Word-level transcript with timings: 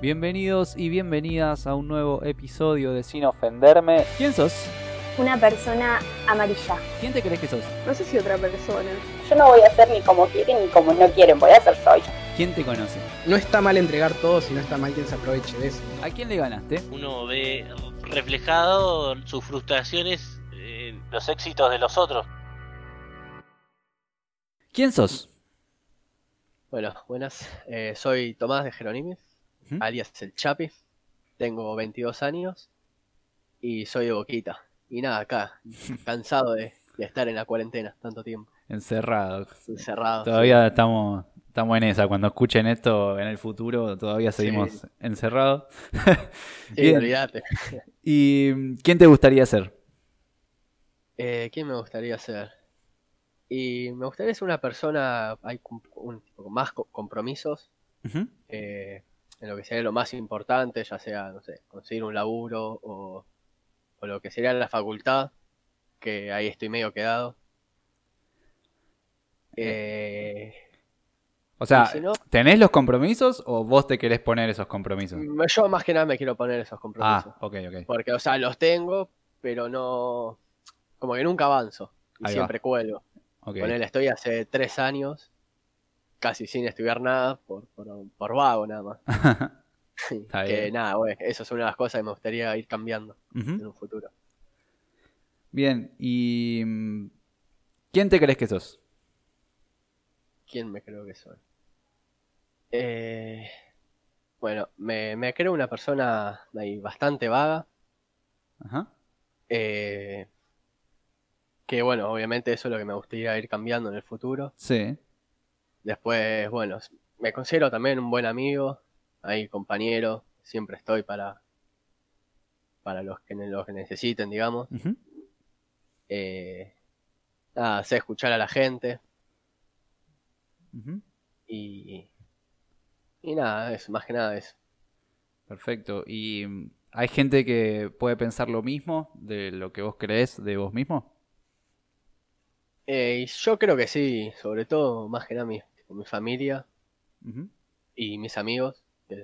Bienvenidos 0.00 0.76
y 0.76 0.90
bienvenidas 0.90 1.66
a 1.66 1.74
un 1.74 1.88
nuevo 1.88 2.22
episodio 2.22 2.92
de 2.92 3.02
Sin 3.02 3.24
Ofenderme. 3.24 4.04
¿Quién 4.16 4.32
sos? 4.32 4.52
Una 5.18 5.36
persona 5.36 5.98
amarilla. 6.28 6.76
¿Quién 7.00 7.12
te 7.12 7.20
crees 7.20 7.40
que 7.40 7.48
sos? 7.48 7.64
No 7.84 7.92
sé 7.92 8.04
si 8.04 8.16
otra 8.16 8.38
persona. 8.38 8.88
Yo 9.28 9.34
no 9.34 9.48
voy 9.48 9.60
a 9.62 9.70
ser 9.70 9.90
ni 9.90 10.00
como 10.02 10.26
quieren 10.26 10.64
ni 10.64 10.68
como 10.68 10.92
no 10.92 11.08
quieren, 11.08 11.40
voy 11.40 11.50
a 11.50 11.60
ser 11.60 11.74
soy. 11.82 12.00
¿Quién 12.36 12.54
te 12.54 12.64
conoce? 12.64 13.00
No 13.26 13.34
está 13.34 13.60
mal 13.60 13.76
entregar 13.76 14.12
todo 14.12 14.40
si 14.40 14.54
no 14.54 14.60
está 14.60 14.78
mal 14.78 14.92
quien 14.92 15.04
se 15.04 15.16
aproveche 15.16 15.58
de 15.58 15.66
eso. 15.66 15.80
¿A 16.00 16.10
quién 16.10 16.28
le 16.28 16.36
ganaste? 16.36 16.80
Uno 16.92 17.26
ve 17.26 17.66
reflejado 18.02 19.16
sus 19.26 19.44
frustraciones 19.44 20.40
en 20.52 21.02
los 21.10 21.28
éxitos 21.28 21.72
de 21.72 21.78
los 21.80 21.98
otros. 21.98 22.24
¿Quién 24.72 24.92
sos? 24.92 25.28
Bueno, 26.70 26.94
buenas. 27.08 27.48
Eh, 27.66 27.94
soy 27.96 28.34
Tomás 28.34 28.62
de 28.62 28.70
Jerónimos, 28.70 29.18
Ujú. 29.70 29.76
alias 29.82 30.10
El 30.22 30.34
Chapi. 30.34 30.70
Tengo 31.36 31.74
22 31.76 32.22
años 32.22 32.68
y 33.60 33.86
soy 33.86 34.06
de 34.06 34.12
Boquita. 34.12 34.58
Y 34.90 35.02
nada, 35.02 35.20
acá, 35.20 35.60
cansado 36.04 36.54
de, 36.54 36.72
de 36.96 37.04
estar 37.04 37.28
en 37.28 37.34
la 37.36 37.44
cuarentena 37.44 37.94
tanto 38.00 38.22
tiempo, 38.24 38.50
Encerrado. 38.68 39.46
encerrado. 39.66 40.24
Todavía 40.24 40.66
estamos, 40.66 41.24
estamos 41.46 41.76
en 41.76 41.84
esa. 41.84 42.08
Cuando 42.08 42.26
escuchen 42.28 42.66
esto 42.66 43.18
en 43.18 43.28
el 43.28 43.38
futuro, 43.38 43.96
todavía 43.96 44.32
seguimos 44.32 44.86
encerrados. 45.00 45.64
Sí, 46.74 46.92
olvídate. 46.94 47.42
¿Y 48.02 48.52
mm, 48.54 48.76
quién 48.82 48.98
te 48.98 49.06
gustaría 49.06 49.44
ser? 49.46 49.74
Eh, 51.16 51.50
¿Quién 51.52 51.66
me 51.66 51.74
gustaría 51.74 52.16
ser? 52.18 52.50
Y 53.48 53.90
me 53.92 54.06
gustaría 54.06 54.34
ser 54.34 54.44
una 54.44 54.60
persona 54.60 55.36
hay 55.42 55.60
un 55.94 56.20
tipo 56.20 56.42
con 56.44 56.52
más 56.52 56.72
co- 56.72 56.84
compromisos 56.92 57.70
Ujú. 58.04 58.28
eh, 58.48 59.02
en 59.40 59.48
lo 59.48 59.56
que 59.56 59.64
sería 59.64 59.82
lo 59.82 59.92
más 59.92 60.14
importante, 60.14 60.82
ya 60.84 60.98
sea, 60.98 61.30
no 61.30 61.40
sé, 61.42 61.62
conseguir 61.68 62.04
un 62.04 62.14
laburo 62.14 62.80
o, 62.82 63.24
o 64.00 64.06
lo 64.06 64.20
que 64.20 64.30
sería 64.30 64.52
la 64.52 64.68
facultad, 64.68 65.30
que 66.00 66.32
ahí 66.32 66.46
estoy 66.46 66.68
medio 66.68 66.92
quedado. 66.92 67.36
Eh, 69.56 70.54
O 71.58 71.66
sea, 71.66 71.84
Y 71.92 71.98
si 71.98 72.00
no- 72.00 72.12
¿tenés 72.30 72.58
los 72.58 72.70
compromisos 72.70 73.42
o 73.46 73.64
vos 73.64 73.86
te 73.86 73.98
querés 73.98 74.20
poner 74.20 74.48
esos 74.50 74.66
compromisos? 74.66 75.20
yo 75.48 75.68
más 75.68 75.82
que 75.84 75.92
nada 75.92 76.06
me 76.06 76.16
quiero 76.16 76.36
poner 76.36 76.60
esos 76.60 76.78
compromisos. 76.78 77.32
Ah, 77.34 77.44
ok, 77.46 77.54
ok. 77.68 77.86
Porque, 77.86 78.12
o 78.12 78.18
sea, 78.18 78.38
los 78.38 78.58
tengo, 78.58 79.10
pero 79.40 79.68
no... 79.68 80.38
Como 80.98 81.14
que 81.14 81.24
nunca 81.24 81.46
avanzo. 81.46 81.92
Y 82.20 82.26
Ahí 82.26 82.32
va. 82.32 82.32
siempre 82.32 82.60
cuelgo. 82.60 83.02
Con 83.40 83.70
él 83.70 83.82
estoy 83.82 84.08
hace 84.08 84.44
tres 84.44 84.78
años, 84.78 85.32
casi 86.18 86.46
sin 86.46 86.66
estudiar 86.66 87.00
nada, 87.00 87.36
por, 87.46 87.66
por, 87.68 87.86
por 88.16 88.34
vago 88.34 88.66
nada 88.66 88.82
más. 88.82 88.98
Está 90.10 90.44
que 90.44 90.60
bien. 90.62 90.72
nada, 90.74 90.94
güey, 90.94 91.16
eso 91.20 91.42
es 91.42 91.50
una 91.50 91.60
de 91.64 91.66
las 91.66 91.76
cosas 91.76 91.98
que 91.98 92.02
me 92.04 92.10
gustaría 92.10 92.56
ir 92.56 92.66
cambiando 92.66 93.16
en 93.34 93.66
un 93.66 93.74
futuro. 93.74 94.10
Bien, 95.50 95.92
¿y 95.98 96.62
mm, 96.64 97.06
quién 97.92 98.08
te 98.08 98.20
crees 98.20 98.38
que 98.38 98.46
sos? 98.46 98.80
¿Quién 100.50 100.70
me 100.70 100.82
creo 100.82 101.04
que 101.04 101.14
soy? 101.14 101.36
Eh, 102.70 103.48
bueno, 104.40 104.68
me, 104.76 105.16
me 105.16 105.34
creo 105.34 105.52
una 105.52 105.68
persona 105.68 106.40
ahí 106.56 106.78
bastante 106.78 107.28
vaga. 107.28 107.66
Ajá. 108.60 108.88
eh, 109.48 110.26
que 111.66 111.82
bueno, 111.82 112.10
obviamente 112.10 112.52
eso 112.52 112.68
es 112.68 112.72
lo 112.72 112.78
que 112.78 112.84
me 112.84 112.94
gustaría 112.94 113.36
ir 113.38 113.48
cambiando 113.48 113.90
en 113.90 113.96
el 113.96 114.02
futuro. 114.02 114.52
Sí. 114.56 114.96
Después, 115.82 116.50
bueno, 116.50 116.78
me 117.18 117.32
considero 117.32 117.70
también 117.70 117.98
un 117.98 118.10
buen 118.10 118.26
amigo, 118.26 118.80
ahí 119.22 119.48
compañero, 119.48 120.24
siempre 120.42 120.76
estoy 120.76 121.02
para, 121.02 121.40
para 122.82 123.02
los 123.02 123.20
que, 123.20 123.34
los 123.34 123.66
que 123.66 123.72
necesiten, 123.72 124.30
digamos. 124.30 124.68
Eh, 126.08 126.74
nada, 127.54 127.84
sé 127.84 127.96
escuchar 127.96 128.32
a 128.32 128.38
la 128.38 128.48
gente 128.48 129.00
y, 131.46 132.08
y 133.22 133.34
nada, 133.34 133.72
eso, 133.72 133.90
más 133.92 134.04
que 134.04 134.12
nada 134.12 134.36
eso. 134.36 134.54
Perfecto. 135.46 136.04
¿Y 136.06 136.46
mm, 136.46 136.70
hay 136.92 137.08
gente 137.08 137.44
que 137.44 137.90
puede 137.98 138.16
pensar 138.16 138.48
lo 138.48 138.62
mismo 138.62 139.10
de 139.14 139.50
lo 139.50 139.72
que 139.72 139.82
vos 139.82 139.96
creés 139.98 140.42
de 140.42 140.56
vos 140.56 140.72
mismo? 140.72 141.17
Eh, 142.88 143.24
yo 143.26 143.56
creo 143.56 143.76
que 143.76 143.86
sí, 143.86 144.32
sobre 144.42 144.64
todo, 144.64 145.08
más 145.08 145.28
que 145.28 145.34
nada 145.34 145.46
mi, 145.46 145.60
mi 145.90 146.04
familia 146.04 146.66
y 147.94 148.16
mis 148.16 148.38
amigos, 148.38 148.82
que, 149.08 149.16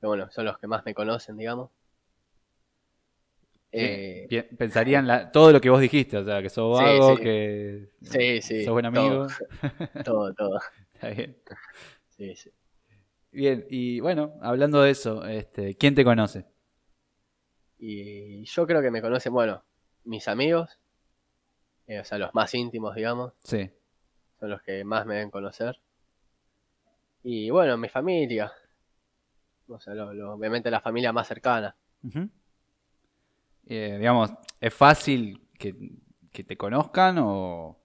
que, 0.00 0.06
bueno, 0.06 0.30
son 0.30 0.46
los 0.46 0.58
que 0.58 0.66
más 0.68 0.84
me 0.84 0.94
conocen, 0.94 1.36
digamos. 1.36 1.70
Eh, 3.72 4.26
Bien, 4.28 4.48
pensarían 4.56 5.06
la- 5.06 5.30
todo 5.30 5.52
lo 5.52 5.60
que 5.60 5.68
vos 5.70 5.80
dijiste, 5.80 6.16
o 6.16 6.24
sea, 6.24 6.40
que 6.42 6.48
sos 6.48 6.72
vago, 6.72 7.16
sí. 7.16 7.22
que 7.22 7.88
sí, 8.02 8.42
sí, 8.42 8.64
sos 8.64 8.72
buen 8.72 8.86
todo, 8.92 9.26
amigo. 9.26 9.26
todo, 10.04 10.34
todo. 10.34 10.60
Está 10.94 11.10
bien. 11.10 11.36
Sí, 12.16 12.34
sí. 12.36 12.50
Bien, 13.30 13.66
y 13.70 14.00
bueno, 14.00 14.32
hablando 14.42 14.82
de 14.82 14.90
eso, 14.90 15.24
este, 15.26 15.76
¿quién 15.76 15.94
te 15.94 16.04
conoce? 16.04 16.46
Y 17.78 18.44
yo 18.44 18.66
creo 18.66 18.82
que 18.82 18.90
me 18.90 19.00
conocen, 19.02 19.32
bueno, 19.32 19.62
mis 20.04 20.28
amigos, 20.28 20.78
eh, 21.86 22.00
o 22.00 22.04
sea, 22.04 22.18
los 22.18 22.34
más 22.34 22.52
íntimos, 22.54 22.94
digamos, 22.94 23.32
Sí. 23.44 23.70
son 24.40 24.50
los 24.50 24.62
que 24.62 24.84
más 24.84 25.06
me 25.06 25.14
deben 25.14 25.30
conocer. 25.30 25.78
Y 27.22 27.50
bueno, 27.50 27.76
mi 27.76 27.88
familia, 27.88 28.52
o 29.68 29.80
sea, 29.80 29.94
lo- 29.94 30.12
lo- 30.12 30.34
obviamente 30.34 30.70
la 30.70 30.80
familia 30.80 31.12
más 31.12 31.26
cercana. 31.28 31.74
Eh, 33.68 33.96
digamos, 33.98 34.30
¿es 34.60 34.72
fácil 34.74 35.48
que, 35.58 35.74
que 36.32 36.44
te 36.44 36.56
conozcan 36.56 37.18
o, 37.18 37.76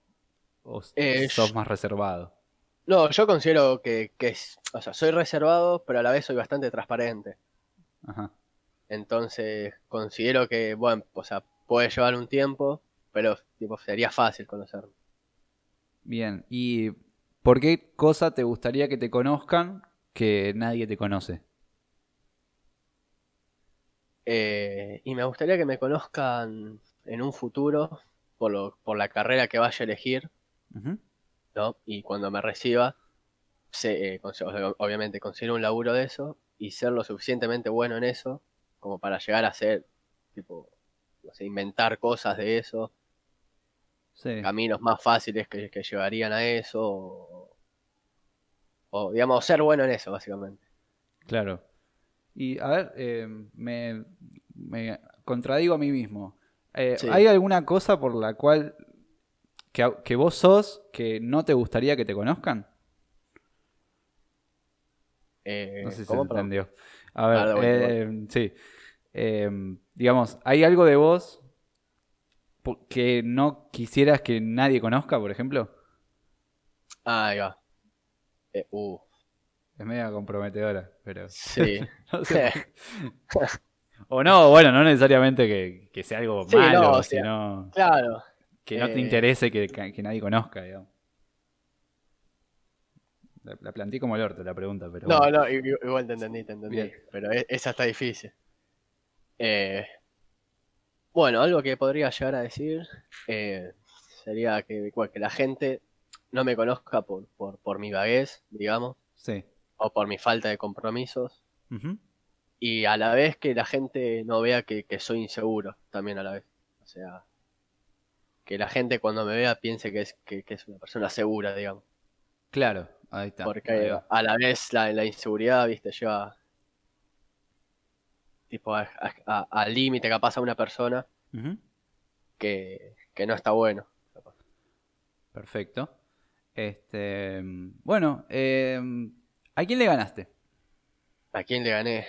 Eh, 0.94 1.28
sos 1.28 1.48
yo- 1.48 1.54
más 1.54 1.66
reservado? 1.66 2.34
No, 2.86 3.08
yo 3.10 3.26
considero 3.26 3.80
que, 3.80 4.12
que 4.18 4.28
es, 4.28 4.58
o 4.72 4.80
sea, 4.82 4.92
soy 4.92 5.10
reservado, 5.12 5.84
pero 5.84 6.00
a 6.00 6.02
la 6.02 6.10
vez 6.10 6.24
soy 6.24 6.36
bastante 6.36 6.70
transparente. 6.70 7.36
Ajá. 8.06 8.30
Entonces, 8.88 9.74
considero 9.88 10.48
que, 10.48 10.74
bueno, 10.74 11.04
o 11.14 11.24
sea, 11.24 11.42
puede 11.66 11.88
llevar 11.88 12.14
un 12.16 12.26
tiempo, 12.28 12.82
pero 13.12 13.36
tipo, 13.58 13.78
sería 13.78 14.10
fácil 14.10 14.46
conocerme. 14.46 14.92
Bien, 16.04 16.44
¿y 16.48 16.90
por 17.42 17.60
qué 17.60 17.92
cosa 17.94 18.34
te 18.34 18.42
gustaría 18.42 18.88
que 18.88 18.96
te 18.96 19.10
conozcan 19.10 19.82
que 20.12 20.52
nadie 20.56 20.86
te 20.86 20.96
conoce? 20.96 21.42
Eh, 24.24 25.00
y 25.04 25.14
me 25.14 25.24
gustaría 25.24 25.56
que 25.56 25.64
me 25.64 25.78
conozcan 25.78 26.80
en 27.04 27.22
un 27.22 27.32
futuro 27.32 28.00
por, 28.38 28.52
lo, 28.52 28.78
por 28.82 28.96
la 28.96 29.08
carrera 29.08 29.48
que 29.48 29.58
vaya 29.58 29.76
a 29.80 29.84
elegir. 29.84 30.30
¿no? 31.54 31.76
Y 31.84 32.02
cuando 32.02 32.30
me 32.30 32.40
reciba, 32.40 32.96
sé, 33.70 34.14
eh, 34.14 34.20
obviamente 34.78 35.20
consigo 35.20 35.54
un 35.54 35.62
laburo 35.62 35.92
de 35.92 36.04
eso 36.04 36.38
y 36.58 36.70
ser 36.70 36.92
lo 36.92 37.04
suficientemente 37.04 37.68
bueno 37.68 37.96
en 37.96 38.04
eso 38.04 38.42
como 38.80 38.98
para 38.98 39.18
llegar 39.18 39.44
a 39.44 39.52
ser, 39.52 39.86
tipo, 40.34 40.68
no 41.22 41.32
sé, 41.34 41.44
inventar 41.44 41.98
cosas 41.98 42.36
de 42.36 42.58
eso, 42.58 42.90
Sí. 44.14 44.40
caminos 44.42 44.80
más 44.80 45.02
fáciles 45.02 45.48
que, 45.48 45.70
que 45.70 45.82
llevarían 45.82 46.32
a 46.32 46.44
eso, 46.44 46.80
o, 46.82 47.56
o, 48.90 49.12
digamos, 49.12 49.44
ser 49.44 49.62
bueno 49.62 49.84
en 49.84 49.90
eso, 49.90 50.12
básicamente. 50.12 50.66
Claro. 51.26 51.62
Y 52.34 52.58
a 52.58 52.68
ver, 52.68 52.92
eh, 52.96 53.26
me, 53.54 54.04
me 54.54 55.00
contradigo 55.24 55.74
a 55.74 55.78
mí 55.78 55.90
mismo. 55.90 56.38
Eh, 56.74 56.96
Sí. 56.98 57.08
¿Hay 57.10 57.26
alguna 57.26 57.64
cosa 57.64 57.98
por 58.00 58.14
la 58.14 58.34
cual 58.34 58.74
que, 59.72 59.92
que 60.04 60.16
vos 60.16 60.34
sos 60.34 60.82
que 60.92 61.20
no 61.20 61.44
te 61.44 61.52
gustaría 61.54 61.96
que 61.96 62.04
te 62.04 62.14
conozcan? 62.14 62.66
Eh, 65.44 65.82
No 65.84 65.90
sé 65.90 65.98
si 65.98 66.04
se 66.04 66.16
entendió. 66.16 66.68
A 67.14 67.26
ver, 67.26 67.38
Ah, 67.38 67.54
eh, 67.62 68.26
sí. 68.28 68.52
Eh, 69.12 69.50
digamos, 69.94 70.38
¿hay 70.44 70.64
algo 70.64 70.84
de 70.84 70.96
vos 70.96 71.41
que 72.88 73.22
no 73.24 73.68
quisieras 73.72 74.20
que 74.22 74.40
nadie 74.40 74.80
conozca, 74.80 75.18
por 75.18 75.30
ejemplo? 75.30 75.70
Ah, 77.04 77.26
ahí 77.28 77.38
va. 77.38 77.56
Eh, 78.54 78.66
uh, 78.72 78.98
Es 79.78 79.84
media 79.86 80.10
comprometedora, 80.10 80.90
pero... 81.04 81.28
sí. 81.28 81.80
no. 82.12 82.20
O 84.08 84.22
no, 84.22 84.50
bueno, 84.50 84.72
no 84.72 84.84
necesariamente 84.84 85.46
que, 85.46 85.90
que 85.92 86.02
sea 86.02 86.18
algo 86.18 86.44
Sí, 86.46 86.56
malo, 86.56 86.80
no, 86.80 86.98
o 86.98 87.02
sea, 87.02 87.22
sino 87.22 87.70
claro. 87.70 88.22
que 88.64 88.78
no 88.78 88.90
te 88.90 88.98
eh, 88.98 89.00
interese 89.00 89.50
que, 89.50 89.68
que 89.68 90.02
nadie 90.02 90.20
conozca, 90.20 90.62
digamos. 90.62 90.88
La, 93.44 93.56
la 93.60 93.72
planteé 93.72 94.00
como 94.00 94.16
el 94.16 94.22
orto 94.22 94.42
la 94.42 94.54
pregunta, 94.54 94.88
pero 94.92 95.08
No, 95.08 95.18
bueno. 95.18 95.30
no, 95.30 95.48
igual 95.48 96.06
te 96.06 96.14
entendí, 96.14 96.44
te 96.44 96.52
entendí. 96.52 96.76
Bien. 96.76 96.92
Pero 97.10 97.30
e- 97.32 97.46
esa 97.48 97.70
está 97.70 97.84
difícil. 97.84 98.32
Eh, 99.38 99.84
bueno, 101.12 101.42
algo 101.42 101.62
que 101.62 101.76
podría 101.76 102.10
llegar 102.10 102.34
a 102.34 102.40
decir 102.42 102.86
eh, 103.28 103.72
sería 104.24 104.62
que, 104.62 104.90
bueno, 104.94 105.12
que 105.12 105.18
la 105.18 105.30
gente 105.30 105.80
no 106.30 106.44
me 106.44 106.56
conozca 106.56 107.02
por, 107.02 107.26
por, 107.36 107.58
por 107.58 107.78
mi 107.78 107.92
vaguez, 107.92 108.42
digamos, 108.50 108.96
Sí. 109.14 109.44
o 109.76 109.92
por 109.92 110.06
mi 110.08 110.18
falta 110.18 110.48
de 110.48 110.58
compromisos, 110.58 111.42
Ujú. 111.70 111.98
y 112.58 112.84
a 112.86 112.96
la 112.96 113.14
vez 113.14 113.36
que 113.36 113.54
la 113.54 113.64
gente 113.64 114.24
no 114.24 114.40
vea 114.40 114.62
que, 114.62 114.84
que 114.84 114.98
soy 114.98 115.20
inseguro 115.20 115.76
también 115.90 116.18
a 116.18 116.22
la 116.22 116.32
vez. 116.32 116.44
O 116.82 116.86
sea, 116.86 117.24
que 118.44 118.58
la 118.58 118.68
gente 118.68 118.98
cuando 118.98 119.24
me 119.24 119.36
vea 119.36 119.54
piense 119.56 119.92
que 119.92 120.00
es, 120.00 120.14
que, 120.24 120.42
que 120.42 120.54
es 120.54 120.66
una 120.66 120.78
persona 120.78 121.08
segura, 121.10 121.54
digamos. 121.54 121.84
Claro, 122.50 122.88
ahí 123.10 123.28
está. 123.28 123.44
Porque 123.44 123.96
a 124.08 124.22
la 124.22 124.36
vez 124.36 124.72
la, 124.72 124.92
la 124.92 125.04
inseguridad, 125.04 125.66
viste, 125.68 125.90
lleva 125.92 126.36
tipo 128.52 128.74
a- 128.74 128.82
a- 129.00 129.14
a- 129.24 129.48
al 129.62 129.72
límite 129.72 130.10
capaz 130.10 130.36
a 130.36 130.42
una 130.42 130.54
persona 130.54 131.06
que, 132.36 132.94
que 133.14 133.26
no 133.26 133.32
está 133.34 133.52
bueno. 133.52 133.86
Perfecto. 135.32 135.88
Este, 136.54 137.40
bueno, 137.82 138.26
eh, 138.28 138.78
¿a 139.54 139.64
quién 139.64 139.78
le 139.78 139.86
ganaste? 139.86 140.28
¿A 141.32 141.42
quién 141.44 141.64
le 141.64 141.70
gané? 141.70 142.06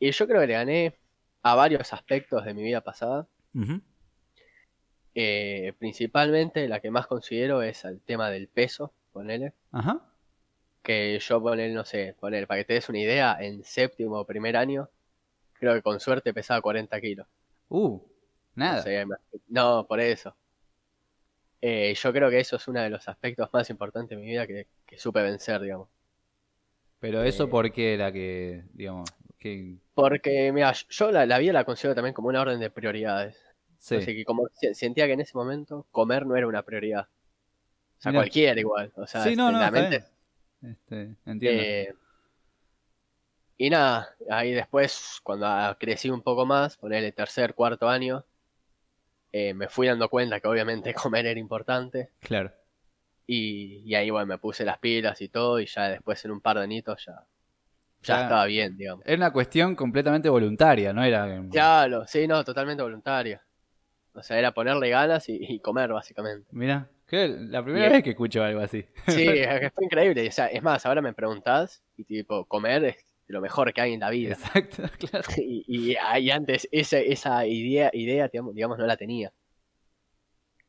Y 0.00 0.10
yo 0.10 0.26
creo 0.26 0.40
que 0.40 0.48
le 0.48 0.54
gané 0.54 0.98
a 1.42 1.54
varios 1.54 1.92
aspectos 1.92 2.44
de 2.44 2.52
mi 2.52 2.64
vida 2.64 2.80
pasada. 2.80 3.28
Eh, 5.14 5.72
principalmente 5.78 6.66
la 6.66 6.80
que 6.80 6.90
más 6.90 7.06
considero 7.06 7.62
es 7.62 7.84
el 7.84 8.00
tema 8.00 8.30
del 8.30 8.48
peso, 8.48 8.92
ponele. 9.12 9.52
Ajá. 9.70 10.00
Que 10.82 11.20
yo 11.20 11.40
ponele, 11.40 11.72
no 11.72 11.84
sé, 11.84 12.16
ponele, 12.18 12.48
para 12.48 12.58
que 12.60 12.64
te 12.64 12.72
des 12.74 12.88
una 12.88 12.98
idea, 12.98 13.36
en 13.40 13.62
séptimo 13.62 14.16
o 14.18 14.24
primer 14.26 14.56
año, 14.56 14.88
creo 15.58 15.74
que 15.74 15.82
con 15.82 16.00
suerte 16.00 16.32
pesaba 16.34 16.60
40 16.60 17.00
kilos. 17.00 17.26
Uh, 17.68 18.00
nada. 18.54 18.80
O 18.80 18.82
sea, 18.82 19.06
no, 19.48 19.86
por 19.86 20.00
eso. 20.00 20.34
Eh, 21.60 21.94
yo 21.94 22.12
creo 22.12 22.30
que 22.30 22.38
eso 22.40 22.56
es 22.56 22.68
uno 22.68 22.80
de 22.80 22.90
los 22.90 23.08
aspectos 23.08 23.48
más 23.52 23.68
importantes 23.70 24.10
de 24.10 24.22
mi 24.22 24.30
vida 24.30 24.46
que, 24.46 24.66
que 24.84 24.98
supe 24.98 25.22
vencer, 25.22 25.60
digamos. 25.60 25.88
Pero 27.00 27.22
eso 27.22 27.44
eh, 27.44 27.48
porque 27.50 27.94
era 27.94 28.12
que, 28.12 28.64
digamos, 28.72 29.08
que... 29.38 29.76
Porque, 29.94 30.52
mira, 30.52 30.72
yo 30.90 31.10
la, 31.10 31.26
la 31.26 31.38
vida 31.38 31.52
la 31.52 31.64
considero 31.64 31.94
también 31.94 32.14
como 32.14 32.28
una 32.28 32.40
orden 32.40 32.60
de 32.60 32.70
prioridades. 32.70 33.36
Sí, 33.78 33.96
Así 33.96 34.14
que 34.14 34.24
como 34.24 34.48
se- 34.52 34.74
sentía 34.74 35.06
que 35.06 35.12
en 35.12 35.20
ese 35.20 35.36
momento 35.36 35.86
comer 35.90 36.26
no 36.26 36.36
era 36.36 36.46
una 36.46 36.62
prioridad. 36.62 37.08
O 37.98 38.02
sea, 38.02 38.12
cualquiera 38.12 38.58
igual. 38.60 38.92
O 38.96 39.06
sea, 39.06 39.22
sí 39.24 39.34
no, 39.36 39.50
no, 39.50 39.58
la 39.58 39.70
mente. 39.70 40.04
Este, 40.62 41.16
entiendo. 41.24 41.62
eh, 41.62 41.94
y 43.58 43.70
nada, 43.70 44.08
ahí 44.30 44.52
después, 44.52 45.20
cuando 45.22 45.46
ah, 45.46 45.76
crecí 45.78 46.10
un 46.10 46.22
poco 46.22 46.44
más, 46.46 46.76
ponerle 46.76 47.12
tercer, 47.12 47.54
cuarto 47.54 47.88
año, 47.88 48.24
eh, 49.32 49.54
me 49.54 49.68
fui 49.68 49.86
dando 49.86 50.08
cuenta 50.08 50.40
que 50.40 50.48
obviamente 50.48 50.94
comer 50.94 51.26
era 51.26 51.40
importante. 51.40 52.10
claro. 52.20 52.52
Y, 53.28 53.82
y 53.84 53.94
ahí, 53.96 54.08
bueno, 54.10 54.26
me 54.26 54.38
puse 54.38 54.64
las 54.64 54.78
pilas 54.78 55.20
y 55.20 55.28
todo, 55.28 55.58
y 55.58 55.66
ya 55.66 55.88
después 55.88 56.24
en 56.24 56.30
un 56.30 56.40
par 56.40 56.58
de 56.58 56.62
añitos 56.62 57.04
ya, 57.06 57.24
ya 58.02 58.16
Ya. 58.18 58.22
estaba 58.22 58.44
bien, 58.46 58.76
digamos. 58.76 59.04
Era 59.04 59.16
una 59.16 59.32
cuestión 59.32 59.74
completamente 59.74 60.28
voluntaria, 60.28 60.92
¿no? 60.92 61.02
Era... 61.02 61.42
Claro, 61.50 62.06
sí, 62.06 62.28
no, 62.28 62.44
totalmente 62.44 62.84
voluntaria. 62.84 63.42
O 64.12 64.22
sea, 64.22 64.38
era 64.38 64.52
ponerle 64.52 64.90
ganas 64.90 65.28
y, 65.28 65.38
y 65.40 65.58
comer, 65.58 65.92
básicamente. 65.92 66.46
Mira, 66.52 66.88
la 67.10 67.64
primera 67.64 67.88
vez 67.88 68.04
que 68.04 68.10
escucho 68.10 68.44
algo 68.44 68.60
así. 68.60 68.86
Sí, 69.08 69.26
fue 69.74 69.84
increíble. 69.84 70.28
O 70.28 70.32
sea, 70.32 70.46
es 70.46 70.62
más, 70.62 70.86
ahora 70.86 71.02
me 71.02 71.12
preguntás 71.12 71.82
y 71.96 72.04
tipo, 72.04 72.44
comer 72.44 72.84
es 72.84 73.04
lo 73.28 73.40
mejor 73.40 73.72
que 73.72 73.80
hay 73.80 73.92
en 73.94 74.00
la 74.00 74.10
vida. 74.10 74.32
Exacto, 74.34 74.82
claro. 74.98 75.28
Y, 75.38 75.64
y, 75.66 75.96
y 76.20 76.30
antes 76.30 76.68
esa, 76.72 76.98
esa 76.98 77.46
idea, 77.46 77.90
idea 77.92 78.28
digamos, 78.28 78.54
digamos, 78.54 78.78
no 78.78 78.86
la 78.86 78.96
tenía. 78.96 79.32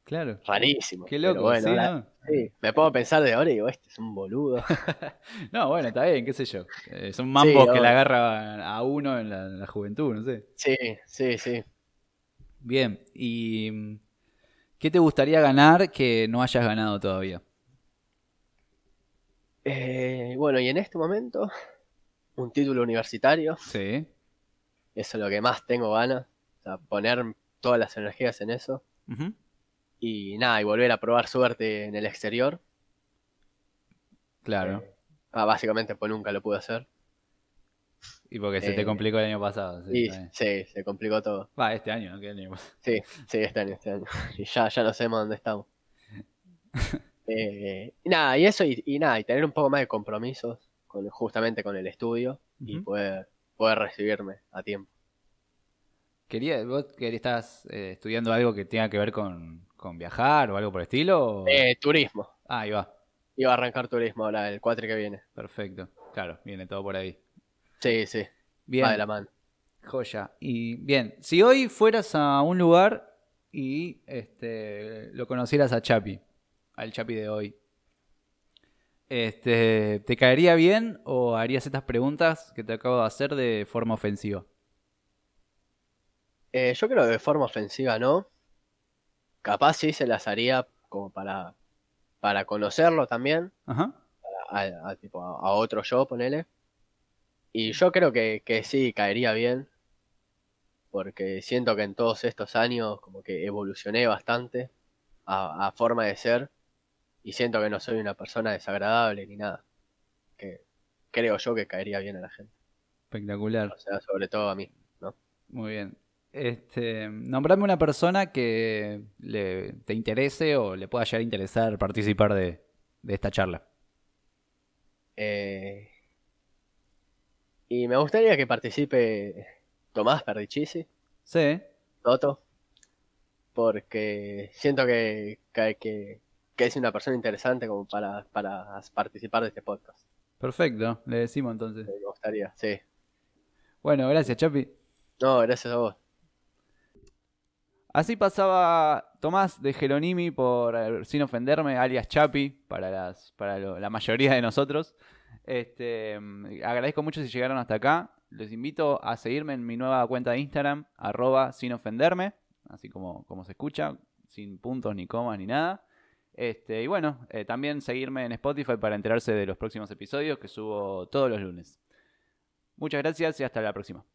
Claro. 0.03 0.39
Rarísimo. 0.45 1.05
Qué 1.05 1.19
loco, 1.19 1.41
bueno, 1.41 1.63
sí, 1.63 1.69
ahora- 1.69 1.91
¿no? 1.91 2.05
sí, 2.27 2.51
me 2.61 2.71
puedo 2.71 2.91
pensar 2.93 3.21
de 3.23 3.33
ahora 3.33 3.49
y 3.49 3.55
digo, 3.55 3.67
este 3.67 3.89
es 3.89 3.99
un 3.99 4.15
boludo. 4.15 4.63
No, 5.51 5.67
bueno, 5.67 5.89
está 5.89 6.05
bien, 6.05 6.23
qué 6.25 6.31
sé 6.33 6.45
yo. 6.45 6.65
Eh, 6.89 7.11
son 7.11 7.29
mambos 7.29 7.65
que 7.65 7.71
obvio. 7.71 7.81
le 7.81 7.87
agarra 7.89 8.65
a 8.73 8.83
uno 8.83 9.19
en 9.19 9.29
la, 9.29 9.45
en 9.45 9.59
la 9.59 9.67
juventud, 9.67 10.13
no 10.15 10.23
sé. 10.23 10.45
Sí, 10.55 10.75
sí, 11.05 11.37
sí. 11.37 11.63
Bien, 12.59 12.99
¿y 13.13 13.69
mm, 13.71 13.99
qué 14.79 14.89
te 14.91 14.99
gustaría 14.99 15.41
ganar 15.41 15.91
que 15.91 16.27
no 16.29 16.41
hayas 16.41 16.63
ganado 16.65 16.99
todavía? 17.01 17.41
Eh, 19.65 20.35
bueno, 20.37 20.59
y 20.59 20.69
en 20.69 20.77
este 20.77 20.97
momento, 20.97 21.51
un 22.37 22.51
título 22.51 22.83
universitario, 22.83 23.57
Sí. 23.57 24.05
eso 24.95 25.17
es 25.17 25.23
lo 25.23 25.29
que 25.29 25.41
más 25.41 25.65
tengo 25.65 25.91
ganas. 25.91 26.25
O 26.59 26.63
sea, 26.63 26.77
poner 26.77 27.35
todas 27.59 27.79
las 27.79 27.97
energías 27.97 28.39
en 28.41 28.51
eso. 28.51 28.83
Y 29.99 30.37
nada, 30.37 30.61
y 30.61 30.63
volver 30.63 30.91
a 30.91 30.99
probar 30.99 31.27
suerte 31.27 31.85
en 31.85 31.95
el 31.95 32.05
exterior. 32.05 32.61
Claro. 34.43 34.79
Eh, 34.79 34.95
ah, 35.31 35.45
básicamente, 35.45 35.95
pues 35.95 36.11
nunca 36.11 36.31
lo 36.31 36.41
pude 36.41 36.57
hacer. 36.59 36.87
Y 38.29 38.39
porque 38.39 38.61
se 38.61 38.73
te 38.73 38.81
eh, 38.81 38.85
complicó 38.85 39.17
el 39.17 39.25
año 39.25 39.39
pasado. 39.39 39.83
Sí, 39.85 40.05
Y 40.05 40.11
sí, 40.31 40.65
se 40.65 40.83
complicó 40.83 41.21
todo. 41.21 41.49
Va, 41.59 41.73
este 41.73 41.91
año, 41.91 42.15
¿no? 42.15 42.29
Año 42.29 42.51
pasado. 42.51 42.71
Sí, 42.81 42.99
sí, 43.27 43.37
este 43.39 43.59
año, 43.59 43.73
este 43.73 43.91
año. 43.91 44.05
Y 44.37 44.45
ya, 44.45 44.69
ya 44.69 44.83
no 44.83 44.93
sabemos 44.93 45.19
dónde 45.21 45.35
estamos. 45.35 45.65
Eh, 47.29 47.93
y 48.05 48.09
nada, 48.09 48.37
y 48.37 48.45
eso, 48.45 48.63
y, 48.63 48.81
y 48.85 48.99
nada, 48.99 49.19
y 49.19 49.25
tener 49.25 49.43
un 49.43 49.51
poco 49.51 49.69
más 49.69 49.81
de 49.81 49.87
compromisos 49.89 50.66
con, 50.97 51.09
justamente 51.09 51.63
con 51.63 51.75
el 51.75 51.87
estudio 51.87 52.39
y 52.59 52.79
poder, 52.79 53.27
poder 53.55 53.79
recibirme 53.79 54.35
a 54.51 54.63
tiempo. 54.63 54.91
Quería, 56.27 56.65
¿Vos 56.65 56.85
querías, 56.97 57.15
estás 57.15 57.65
eh, 57.69 57.91
estudiando 57.93 58.33
algo 58.33 58.53
que 58.53 58.65
tenga 58.65 58.89
que 58.89 58.97
ver 58.97 59.11
con, 59.11 59.65
con 59.77 59.97
viajar 59.97 60.51
o 60.51 60.57
algo 60.57 60.71
por 60.71 60.81
el 60.81 60.83
estilo? 60.83 61.25
o- 61.43 61.47
Eh, 61.47 61.77
turismo. 61.79 62.27
Ah, 62.47 62.61
ahí 62.61 62.71
va. 62.71 62.93
Iba 63.37 63.51
a 63.51 63.53
arrancar 63.53 63.87
turismo 63.87 64.25
ahora, 64.25 64.49
el 64.49 64.59
4 64.59 64.87
que 64.87 64.95
viene. 64.95 65.21
Perfecto. 65.33 65.87
Claro, 66.13 66.39
viene 66.43 66.65
todo 66.67 66.83
por 66.83 66.95
ahí. 66.97 67.17
Sí, 67.79 68.05
sí, 68.07 68.25
Bien. 68.65 68.85
va 68.85 68.91
de 68.91 68.97
la 68.97 69.05
mano. 69.05 69.27
Joya. 69.85 70.31
Y 70.39 70.75
bien, 70.75 71.15
si 71.21 71.41
hoy 71.43 71.69
fueras 71.69 72.13
a 72.15 72.41
un 72.41 72.57
lugar 72.57 73.15
y 73.51 74.01
este 74.07 75.11
lo 75.13 75.27
conocieras 75.27 75.71
a 75.71 75.81
Chapi, 75.81 76.19
al 76.73 76.91
Chapi 76.91 77.13
de 77.15 77.29
hoy, 77.29 77.55
este, 79.09 80.01
¿te 80.05 80.17
caería 80.17 80.55
bien 80.55 80.99
o 81.05 81.35
harías 81.37 81.65
estas 81.65 81.83
preguntas 81.83 82.51
que 82.55 82.63
te 82.63 82.73
acabo 82.73 82.99
de 82.99 83.05
hacer 83.07 83.35
de 83.35 83.65
forma 83.69 83.93
ofensiva? 83.95 84.45
Eh, 86.51 86.73
yo 86.73 86.89
creo 86.89 87.05
que 87.05 87.11
de 87.11 87.19
forma 87.19 87.45
ofensiva 87.45 87.97
no. 87.99 88.27
Capaz 89.41 89.73
sí 89.77 89.93
se 89.93 90.05
las 90.05 90.27
haría 90.27 90.67
como 90.89 91.09
para, 91.09 91.55
para 92.19 92.45
conocerlo 92.45 93.07
también. 93.07 93.51
Ajá. 93.65 93.93
a, 94.49 94.61
a- 94.89 94.95
tipo, 94.95 95.21
a, 95.21 95.51
otro 95.53 95.83
yo, 95.83 96.05
ponele. 96.07 96.45
Y 97.51 97.73
yo 97.73 97.91
creo 97.91 98.13
que, 98.13 98.41
que 98.45 98.63
sí, 98.63 98.93
caería 98.93 99.33
bien. 99.33 99.67
Porque 100.91 101.41
siento 101.41 101.77
que 101.77 101.83
en 101.83 101.95
todos 101.95 102.25
estos 102.25 102.55
años 102.57 102.99
como 102.99 103.23
que 103.23 103.45
evolucioné 103.45 104.05
bastante 104.07 104.69
a, 105.25 105.67
a 105.67 105.71
forma 105.73 106.05
de 106.05 106.15
ser. 106.17 106.51
Y 107.27 107.33
siento 107.33 107.61
que 107.61 107.69
no 107.69 107.81
soy 107.81 107.97
una 107.99 108.13
persona 108.13 108.53
desagradable 108.53 109.27
ni 109.27 109.35
nada. 109.35 109.65
Que 110.37 110.61
creo 111.11 111.35
yo 111.37 111.53
que 111.53 111.67
caería 111.67 111.99
bien 111.99 112.15
a 112.15 112.21
la 112.21 112.29
gente. 112.29 112.53
Espectacular. 113.03 113.69
O 113.69 113.77
sea, 113.77 113.99
sobre 113.99 114.29
todo 114.29 114.49
a 114.49 114.55
mí, 114.55 114.71
¿no? 115.01 115.13
Muy 115.49 115.71
bien. 115.71 115.97
Este, 116.31 117.09
nombrame 117.09 117.65
una 117.65 117.77
persona 117.77 118.31
que 118.31 119.01
le, 119.19 119.73
te 119.83 119.93
interese 119.93 120.55
o 120.55 120.77
le 120.77 120.87
pueda 120.87 121.03
llegar 121.03 121.19
a 121.19 121.23
interesar 121.23 121.77
participar 121.77 122.33
de, 122.33 122.61
de 123.01 123.13
esta 123.13 123.29
charla. 123.29 123.67
Eh, 125.17 125.89
y 127.67 127.89
me 127.89 127.97
gustaría 127.97 128.37
que 128.37 128.47
participe 128.47 129.47
Tomás 129.91 130.23
Perdicisi. 130.23 130.87
Sí. 131.25 131.59
Toto, 132.01 132.41
porque 133.51 134.49
siento 134.53 134.85
que, 134.85 135.39
que, 135.51 135.75
que- 135.75 136.26
que 136.57 136.65
es 136.65 136.75
una 136.75 136.91
persona 136.91 137.15
interesante 137.15 137.67
como 137.67 137.85
para, 137.87 138.25
para 138.33 138.81
participar 138.93 139.43
de 139.43 139.49
este 139.49 139.61
podcast. 139.61 140.05
Perfecto. 140.37 141.01
Le 141.05 141.19
decimos 141.19 141.53
entonces. 141.53 141.85
Me 141.87 142.05
gustaría, 142.05 142.51
sí. 142.57 142.77
Bueno, 143.81 144.09
gracias, 144.09 144.35
Chapi. 144.37 144.67
No, 145.21 145.39
gracias 145.39 145.73
a 145.73 145.77
vos. 145.77 145.95
Así 147.93 148.15
pasaba 148.15 149.11
Tomás 149.21 149.61
de 149.61 149.73
Jeronimi 149.73 150.29
por 150.31 150.75
eh, 150.75 151.05
Sin 151.05 151.21
Ofenderme, 151.23 151.77
alias 151.77 152.07
Chapi, 152.07 152.49
para, 152.67 152.91
las, 152.91 153.31
para 153.37 153.57
lo- 153.57 153.79
la 153.79 153.89
mayoría 153.89 154.33
de 154.33 154.41
nosotros. 154.41 154.93
Este, 155.45 156.19
mm, 156.19 156.45
agradezco 156.65 157.01
mucho 157.01 157.21
si 157.21 157.29
llegaron 157.29 157.57
hasta 157.57 157.75
acá. 157.75 158.11
Les 158.29 158.51
invito 158.51 159.03
a 159.03 159.15
seguirme 159.15 159.53
en 159.53 159.65
mi 159.65 159.77
nueva 159.77 160.05
cuenta 160.07 160.31
de 160.31 160.39
Instagram, 160.39 160.85
arroba 160.97 161.53
sin 161.53 161.71
ofenderme, 161.73 162.33
así 162.69 162.89
como, 162.89 163.23
como 163.25 163.45
se 163.45 163.53
escucha, 163.53 163.97
sin 164.27 164.57
puntos 164.59 164.93
ni 164.93 165.07
comas 165.07 165.39
ni 165.39 165.47
nada. 165.47 165.81
Este, 166.37 166.83
y 166.83 166.87
bueno, 166.87 167.27
eh, 167.31 167.45
también 167.45 167.81
seguirme 167.81 168.23
en 168.23 168.31
Spotify 168.33 168.77
para 168.77 168.95
enterarse 168.95 169.33
de 169.33 169.47
los 169.47 169.57
próximos 169.57 169.89
episodios 169.89 170.37
que 170.37 170.47
subo 170.47 171.07
todos 171.07 171.31
los 171.31 171.41
lunes. 171.41 171.81
Muchas 172.75 173.01
gracias 173.01 173.39
y 173.39 173.43
hasta 173.43 173.59
la 173.59 173.73
próxima. 173.73 174.05